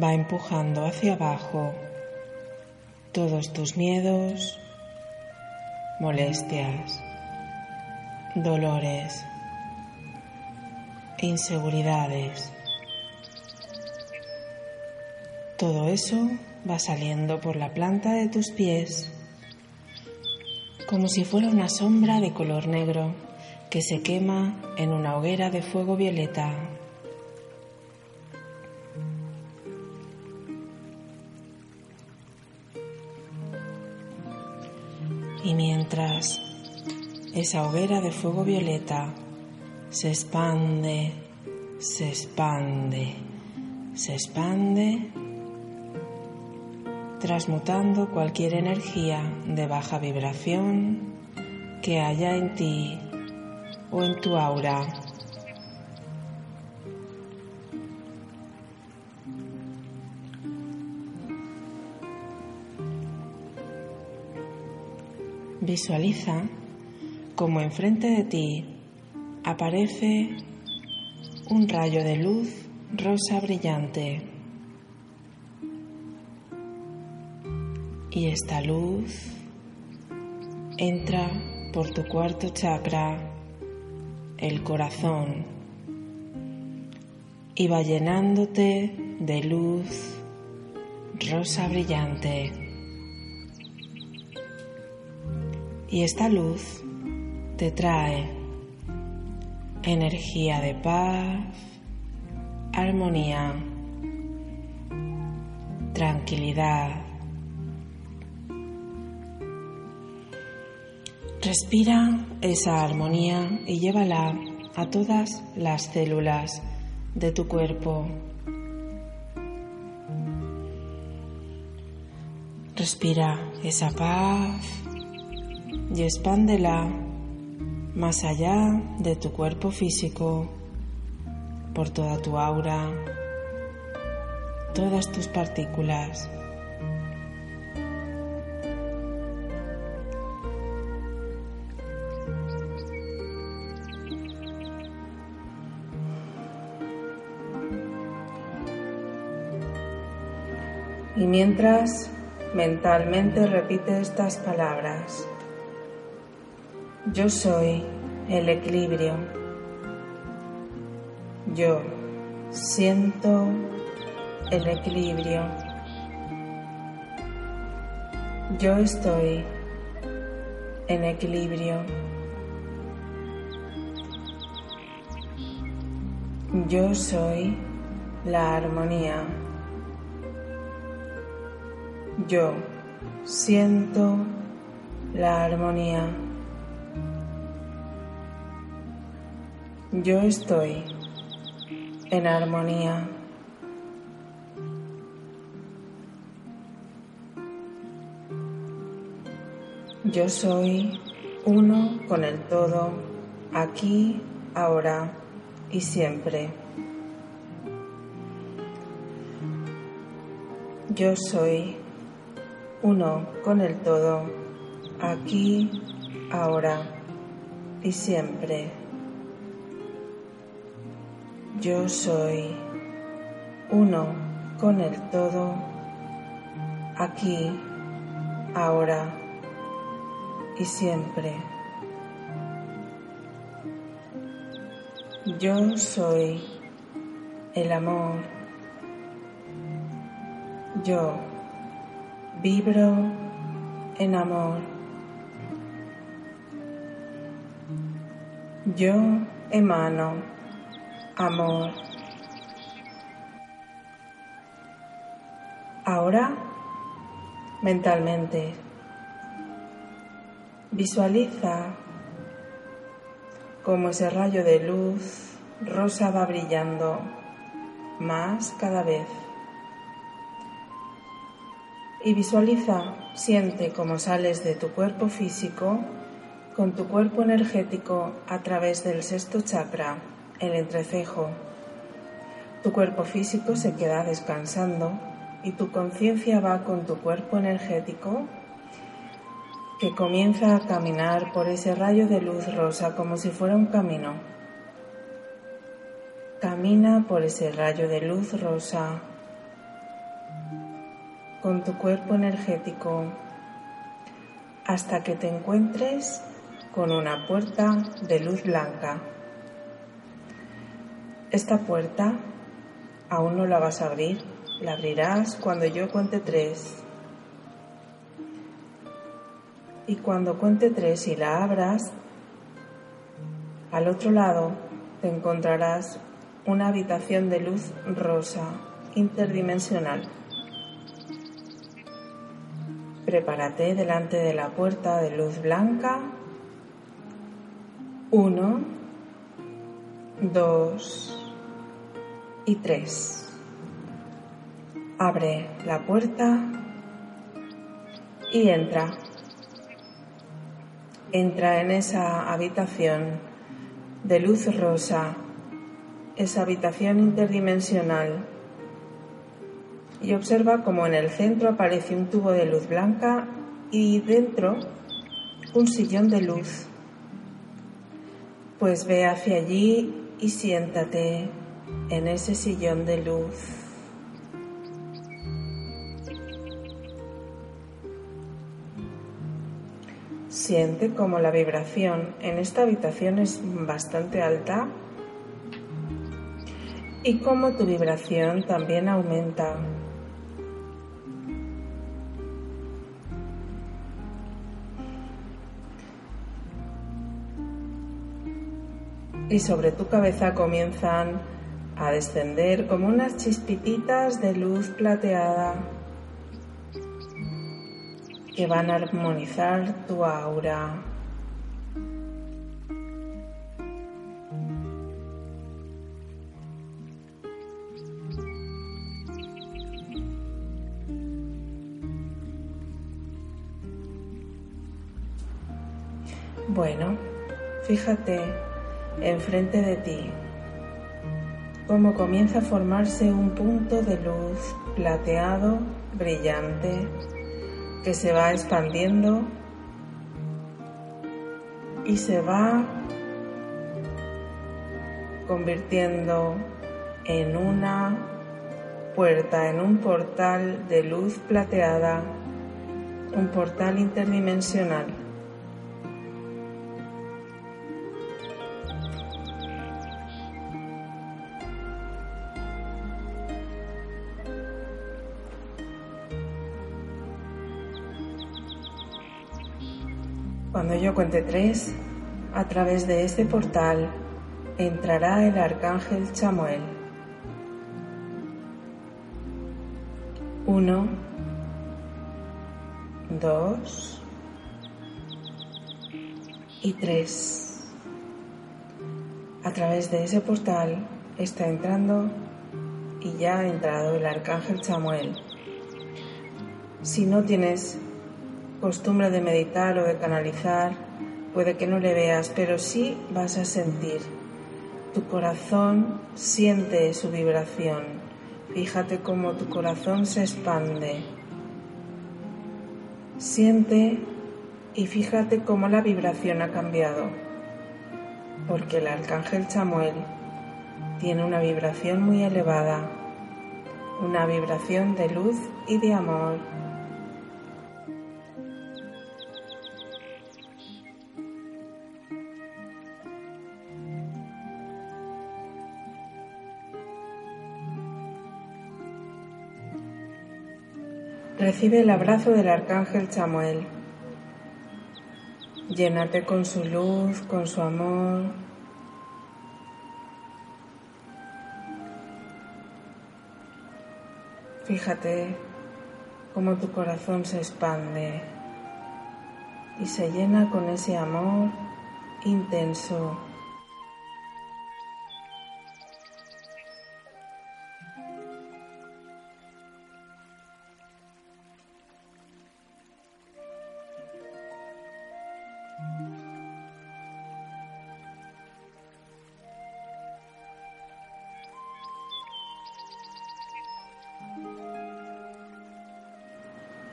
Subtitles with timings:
[0.00, 1.72] va empujando hacia abajo
[3.12, 4.58] todos tus miedos,
[5.98, 7.00] molestias,
[8.34, 9.24] dolores,
[11.22, 12.52] inseguridades.
[15.56, 16.28] Todo eso
[16.68, 19.10] va saliendo por la planta de tus pies
[20.86, 23.14] como si fuera una sombra de color negro
[23.72, 26.52] que se quema en una hoguera de fuego violeta.
[35.42, 36.38] Y mientras
[37.34, 39.14] esa hoguera de fuego violeta
[39.88, 41.14] se expande,
[41.78, 43.14] se expande,
[43.94, 45.10] se expande,
[47.20, 51.14] transmutando cualquier energía de baja vibración
[51.80, 53.01] que haya en ti
[53.92, 54.86] o en tu aura.
[65.60, 66.42] Visualiza
[67.36, 68.72] como enfrente de ti
[69.44, 70.36] aparece
[71.50, 72.48] un rayo de luz
[72.92, 74.22] rosa brillante.
[78.10, 79.32] Y esta luz
[80.76, 81.30] entra
[81.72, 83.31] por tu cuarto chakra,
[84.42, 85.46] el corazón,
[87.54, 90.18] y va llenándote de luz
[91.30, 92.52] rosa brillante.
[95.88, 96.82] Y esta luz
[97.56, 98.28] te trae
[99.84, 101.46] energía de paz,
[102.72, 103.54] armonía,
[105.92, 107.11] tranquilidad,
[111.44, 114.38] Respira esa armonía y llévala
[114.76, 116.62] a todas las células
[117.16, 118.06] de tu cuerpo.
[122.76, 124.64] Respira esa paz
[125.92, 126.88] y expándela
[127.96, 130.48] más allá de tu cuerpo físico,
[131.74, 132.88] por toda tu aura,
[134.76, 136.30] todas tus partículas.
[151.16, 152.10] Y mientras
[152.54, 155.26] mentalmente repite estas palabras,
[157.12, 157.82] yo soy
[158.28, 159.14] el equilibrio,
[161.54, 161.80] yo
[162.50, 163.46] siento
[164.50, 165.42] el equilibrio,
[168.58, 169.44] yo estoy
[170.88, 171.76] en equilibrio.
[176.68, 177.56] Yo soy
[178.24, 179.24] la armonía.
[182.32, 182.54] Yo
[183.24, 184.16] siento
[185.12, 186.08] la armonía.
[189.92, 190.82] Yo estoy
[192.10, 193.06] en armonía.
[200.04, 200.98] Yo soy
[201.44, 202.92] uno con el todo,
[203.52, 204.22] aquí,
[204.54, 205.12] ahora
[205.70, 206.48] y siempre.
[210.94, 211.81] Yo soy
[212.82, 214.24] uno con el todo,
[215.00, 215.82] aquí,
[216.32, 216.82] ahora
[217.82, 218.70] y siempre.
[221.60, 222.56] Yo soy
[223.70, 224.06] uno
[224.58, 225.54] con el todo,
[226.96, 227.56] aquí,
[228.54, 229.14] ahora
[230.58, 231.36] y siempre.
[235.38, 236.42] Yo soy
[237.54, 238.14] el amor.
[240.82, 241.31] Yo
[242.42, 242.96] vibro
[243.98, 244.58] en amor.
[248.74, 248.94] Yo
[249.52, 250.14] emano
[251.16, 251.70] amor.
[255.84, 256.32] Ahora,
[257.62, 258.54] mentalmente,
[260.72, 261.66] visualiza
[263.62, 266.98] cómo ese rayo de luz rosa va brillando
[268.00, 269.21] más cada vez.
[272.04, 275.78] Y visualiza, siente cómo sales de tu cuerpo físico
[276.56, 279.98] con tu cuerpo energético a través del sexto chakra,
[280.40, 281.28] el entrecejo.
[282.64, 284.92] Tu cuerpo físico se queda descansando
[285.44, 288.26] y tu conciencia va con tu cuerpo energético
[289.78, 294.14] que comienza a caminar por ese rayo de luz rosa como si fuera un camino.
[296.40, 299.02] Camina por ese rayo de luz rosa
[301.42, 303.04] con tu cuerpo energético
[304.64, 306.22] hasta que te encuentres
[306.74, 309.00] con una puerta de luz blanca.
[311.30, 312.14] Esta puerta
[313.10, 314.24] aún no la vas a abrir
[314.62, 316.76] la abrirás cuando yo cuente tres.
[319.88, 321.90] Y cuando cuente tres y la abras,
[323.72, 324.52] al otro lado
[325.00, 325.98] te encontrarás
[326.46, 328.44] una habitación de luz rosa
[328.94, 330.08] interdimensional.
[333.12, 336.00] Prepárate delante de la puerta de luz blanca.
[338.10, 338.60] Uno,
[340.22, 341.30] dos
[342.46, 343.30] y tres.
[344.96, 346.38] Abre la puerta
[348.32, 348.94] y entra.
[351.12, 353.20] Entra en esa habitación
[354.04, 355.16] de luz rosa,
[356.16, 358.24] esa habitación interdimensional,
[360.02, 363.28] y observa como en el centro aparece un tubo de luz blanca
[363.70, 364.58] y dentro
[365.54, 366.66] un sillón de luz.
[368.58, 371.28] Pues ve hacia allí y siéntate
[371.88, 373.34] en ese sillón de luz.
[380.28, 384.68] Siente como la vibración en esta habitación es bastante alta
[387.04, 389.56] y como tu vibración también aumenta.
[399.32, 401.22] Y sobre tu cabeza comienzan
[401.78, 405.54] a descender como unas chispititas de luz plateada
[408.36, 410.82] que van a armonizar tu aura.
[426.48, 426.98] Bueno,
[427.62, 428.51] fíjate
[429.02, 430.10] enfrente de ti
[431.66, 435.58] cómo comienza a formarse un punto de luz plateado,
[435.94, 436.86] brillante,
[437.84, 439.22] que se va expandiendo
[441.84, 442.64] y se va
[445.26, 446.36] convirtiendo
[447.04, 447.96] en una
[448.94, 452.02] puerta, en un portal de luz plateada,
[453.16, 455.01] un portal interdimensional.
[470.82, 471.72] Yo cuente tres,
[472.34, 473.88] a través de este portal
[474.58, 476.60] entrará el arcángel Chamuel.
[480.44, 480.88] Uno,
[483.20, 484.02] dos
[486.62, 487.70] y tres.
[489.44, 490.84] A través de ese portal
[491.16, 492.10] está entrando
[493.00, 495.14] y ya ha entrado el arcángel Chamuel.
[496.82, 497.78] Si no tienes
[498.62, 500.76] costumbre de meditar o de canalizar,
[501.34, 504.00] puede que no le veas, pero sí vas a sentir.
[504.94, 507.82] Tu corazón siente su vibración.
[508.54, 511.02] Fíjate cómo tu corazón se expande.
[513.18, 513.98] Siente
[514.76, 517.06] y fíjate cómo la vibración ha cambiado.
[518.46, 519.94] Porque el arcángel Chamuel
[521.00, 522.88] tiene una vibración muy elevada,
[524.00, 526.61] una vibración de luz y de amor
[541.42, 543.66] Recibe el abrazo del arcángel Chamuel.
[545.70, 548.26] Llénate con su luz, con su amor.
[554.66, 555.34] Fíjate
[556.32, 558.22] cómo tu corazón se expande
[559.80, 561.50] y se llena con ese amor
[562.24, 563.18] intenso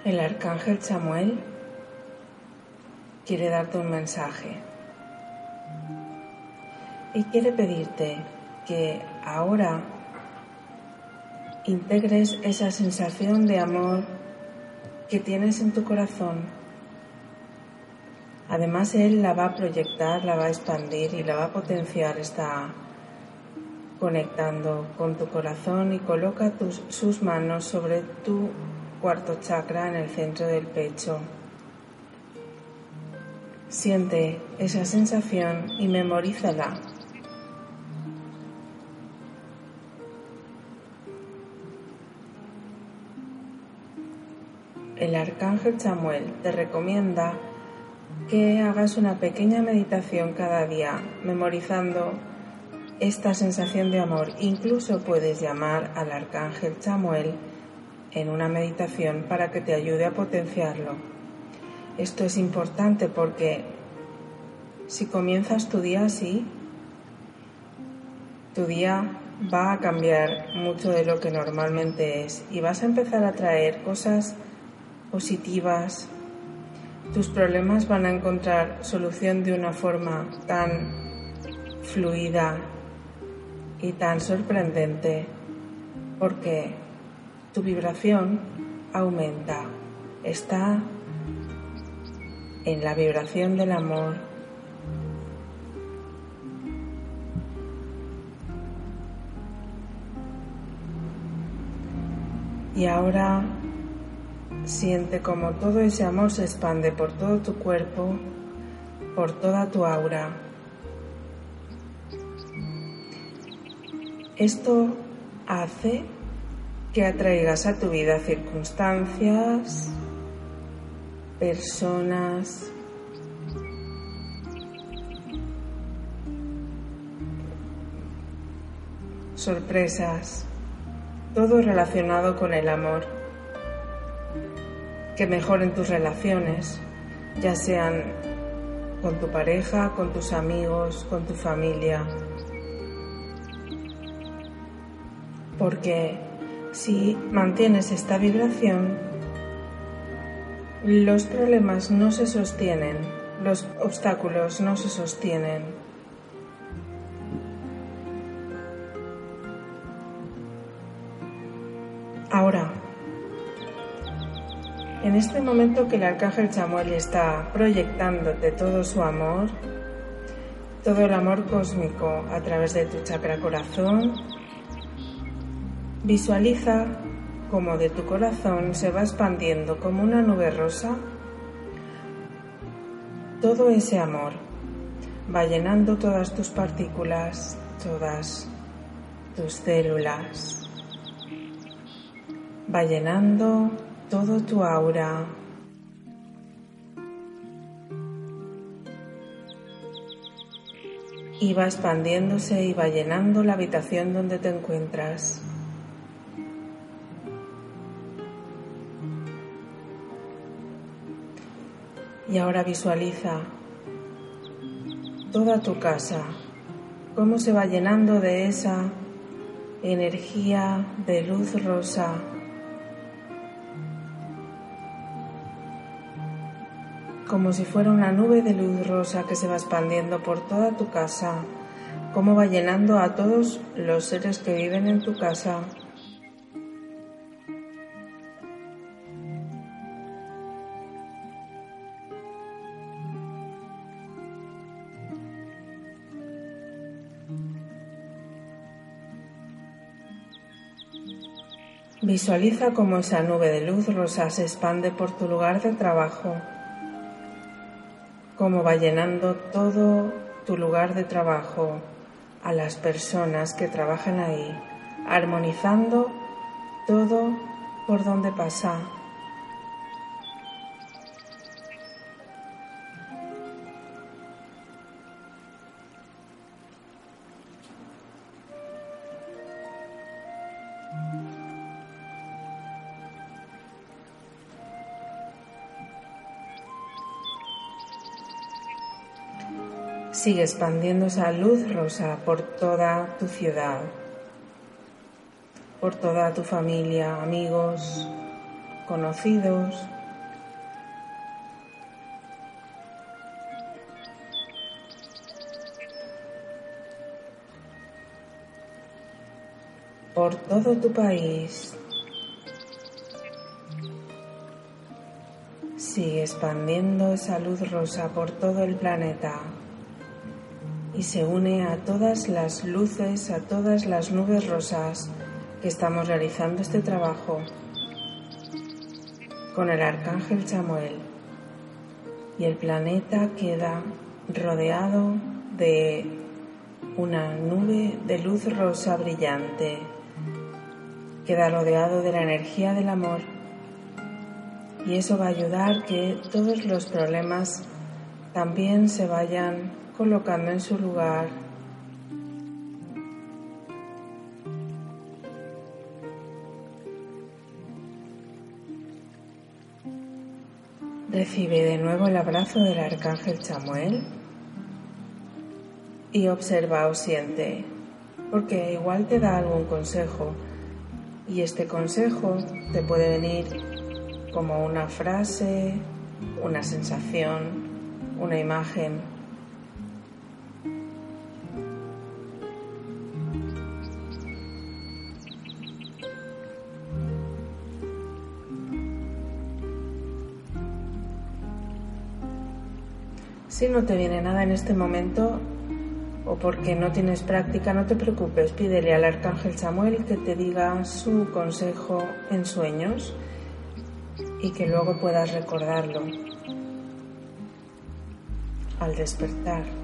[0.05, 1.37] El arcángel Samuel
[3.25, 4.55] quiere darte un mensaje
[7.13, 8.17] y quiere pedirte
[8.65, 9.81] que ahora
[11.65, 14.03] integres esa sensación de amor
[15.09, 16.45] que tienes en tu corazón.
[18.47, 22.17] Además, Él la va a proyectar, la va a expandir y la va a potenciar.
[22.17, 22.69] Está
[23.99, 26.53] conectando con tu corazón y coloca
[26.87, 28.49] sus manos sobre tu
[29.01, 31.19] cuarto chakra en el centro del pecho.
[33.69, 36.79] Siente esa sensación y memorízala.
[44.95, 47.33] El arcángel Samuel te recomienda
[48.29, 52.13] que hagas una pequeña meditación cada día, memorizando
[52.99, 54.33] esta sensación de amor.
[54.39, 57.33] Incluso puedes llamar al arcángel Samuel
[58.11, 60.95] en una meditación para que te ayude a potenciarlo.
[61.97, 63.63] Esto es importante porque
[64.87, 66.45] si comienzas tu día así,
[68.55, 69.19] tu día
[69.53, 73.83] va a cambiar mucho de lo que normalmente es y vas a empezar a traer
[73.83, 74.35] cosas
[75.11, 76.07] positivas.
[77.13, 80.93] Tus problemas van a encontrar solución de una forma tan
[81.83, 82.57] fluida
[83.81, 85.25] y tan sorprendente
[86.19, 86.73] porque
[87.59, 88.39] tu vibración
[88.93, 89.65] aumenta,
[90.23, 90.81] está
[92.63, 94.15] en la vibración del amor.
[102.77, 103.43] Y ahora
[104.63, 108.15] siente como todo ese amor se expande por todo tu cuerpo,
[109.17, 110.29] por toda tu aura.
[114.37, 114.95] Esto
[115.45, 116.05] hace
[116.93, 119.89] que atraigas a tu vida circunstancias,
[121.39, 122.71] personas,
[129.35, 130.45] sorpresas,
[131.35, 133.05] todo relacionado con el amor,
[135.15, 136.79] que mejoren tus relaciones,
[137.39, 138.03] ya sean
[139.03, 142.03] con tu pareja, con tus amigos, con tu familia,
[145.59, 146.28] porque
[146.79, 148.97] si mantienes esta vibración,
[150.85, 152.95] los problemas no se sostienen,
[153.43, 155.63] los obstáculos no se sostienen.
[162.31, 162.71] Ahora,
[165.03, 169.49] en este momento que el arcángel Chamuel está proyectándote todo su amor,
[170.85, 174.38] todo el amor cósmico a través de tu chakra corazón,
[176.09, 176.87] Visualiza
[177.51, 180.95] cómo de tu corazón se va expandiendo como una nube rosa
[183.43, 184.33] todo ese amor.
[185.31, 188.49] Va llenando todas tus partículas, todas
[189.35, 190.67] tus células.
[192.73, 193.69] Va llenando
[194.09, 195.27] todo tu aura.
[201.39, 205.43] Y va expandiéndose y va llenando la habitación donde te encuentras.
[212.31, 213.41] Y ahora visualiza
[215.31, 216.21] toda tu casa,
[217.15, 218.89] cómo se va llenando de esa
[219.83, 222.15] energía de luz rosa.
[227.27, 230.89] Como si fuera una nube de luz rosa que se va expandiendo por toda tu
[230.89, 231.35] casa,
[232.13, 235.59] cómo va llenando a todos los seres que viven en tu casa.
[252.01, 256.33] Visualiza cómo esa nube de luz rosa se expande por tu lugar de trabajo,
[258.37, 260.13] cómo va llenando todo
[260.45, 261.81] tu lugar de trabajo
[262.41, 264.57] a las personas que trabajan ahí,
[265.09, 266.09] armonizando
[266.87, 267.31] todo
[267.85, 268.79] por donde pasa.
[290.21, 293.79] Sigue expandiendo esa luz rosa por toda tu ciudad,
[295.79, 298.05] por toda tu familia, amigos,
[298.85, 299.75] conocidos.
[310.13, 311.73] por todo tu país.
[315.77, 319.58] Sigue expandiendo esa luz rosa por todo el planeta
[320.99, 325.09] y se une a todas las luces, a todas las nubes rosas
[325.61, 327.39] que estamos realizando este trabajo
[329.55, 330.97] con el arcángel Samuel.
[332.37, 333.81] Y el planeta queda
[334.27, 335.13] rodeado
[335.55, 336.05] de
[336.97, 339.79] una nube de luz rosa brillante.
[341.25, 343.21] Queda rodeado de la energía del amor.
[344.85, 347.63] Y eso va a ayudar que todos los problemas
[348.33, 351.27] también se vayan colocando en su lugar.
[361.11, 364.07] Recibe de nuevo el abrazo del arcángel Chamuel
[366.13, 367.65] y observa o siente,
[368.31, 370.31] porque igual te da algún consejo
[371.27, 372.37] y este consejo
[372.71, 373.47] te puede venir
[374.31, 375.73] como una frase,
[376.41, 377.67] una sensación,
[378.17, 379.18] una imagen
[393.59, 395.37] Si no te viene nada en este momento
[396.25, 400.85] o porque no tienes práctica, no te preocupes, pídele al arcángel Samuel que te diga
[400.85, 403.13] su consejo en sueños
[404.41, 406.03] y que luego puedas recordarlo
[408.79, 409.78] al despertar.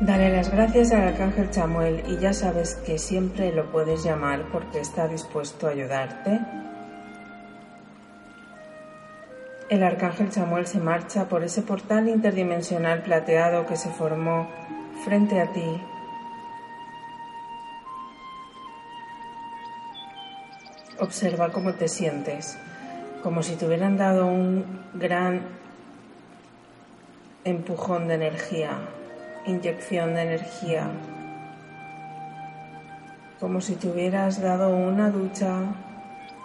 [0.00, 4.80] Dale las gracias al arcángel Chamuel y ya sabes que siempre lo puedes llamar porque
[4.80, 6.40] está dispuesto a ayudarte.
[9.70, 14.48] El arcángel Chamuel se marcha por ese portal interdimensional plateado que se formó
[15.04, 15.80] frente a ti.
[20.98, 22.58] Observa cómo te sientes,
[23.22, 25.42] como si te hubieran dado un gran
[27.44, 28.78] empujón de energía,
[29.46, 30.90] inyección de energía,
[33.40, 35.60] como si te hubieras dado una ducha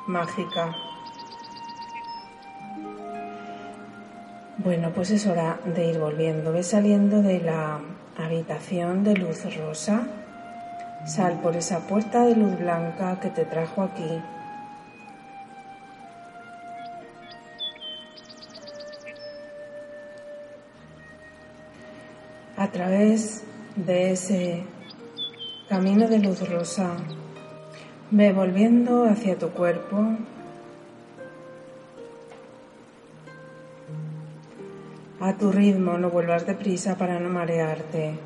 [0.07, 0.75] mágica.
[4.57, 6.51] Bueno, pues es hora de ir volviendo.
[6.51, 7.79] Ves saliendo de la
[8.17, 10.07] habitación de luz rosa.
[11.05, 14.21] Sal por esa puerta de luz blanca que te trajo aquí.
[22.69, 23.43] A través
[23.75, 24.63] de ese
[25.67, 26.97] camino de luz rosa.
[28.11, 29.97] Ve volviendo hacia tu cuerpo.
[35.19, 38.19] A tu ritmo, no vuelvas deprisa para no marearte.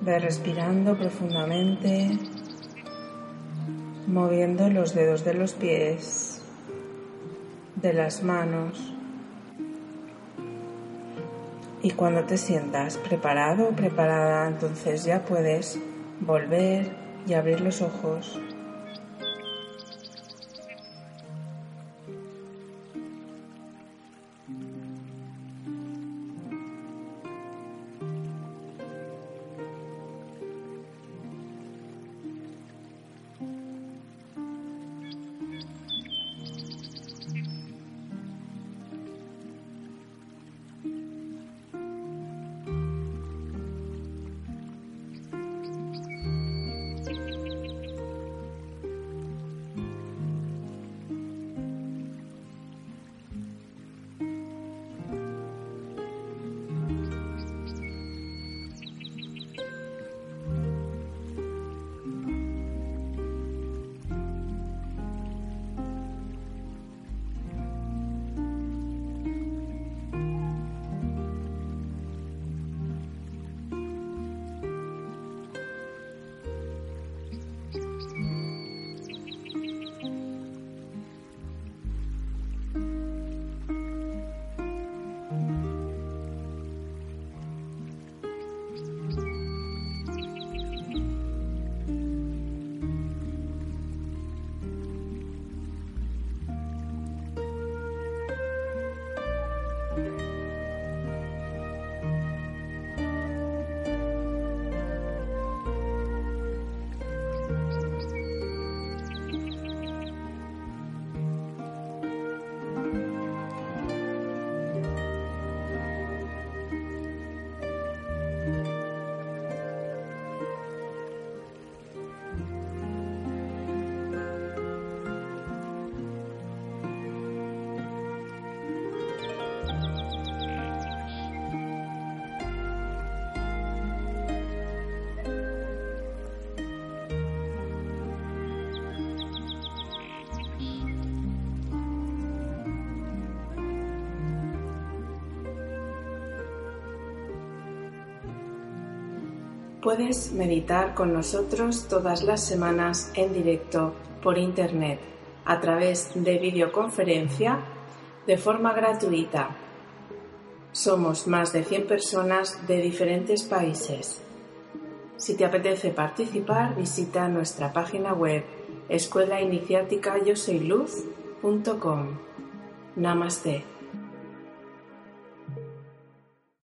[0.00, 2.18] Ve respirando profundamente,
[4.08, 6.42] moviendo los dedos de los pies,
[7.76, 8.97] de las manos.
[11.82, 15.78] Y cuando te sientas preparado o preparada, entonces ya puedes
[16.20, 16.86] volver
[17.26, 18.38] y abrir los ojos.
[149.82, 154.98] Puedes meditar con nosotros todas las semanas en directo por Internet
[155.44, 157.60] a través de videoconferencia
[158.26, 159.50] de forma gratuita.
[160.72, 164.20] Somos más de 100 personas de diferentes países.
[165.16, 168.44] Si te apetece participar, visita nuestra página web
[168.88, 172.18] escuelainiciática yo soy luz.com.
[172.96, 173.77] Namaste.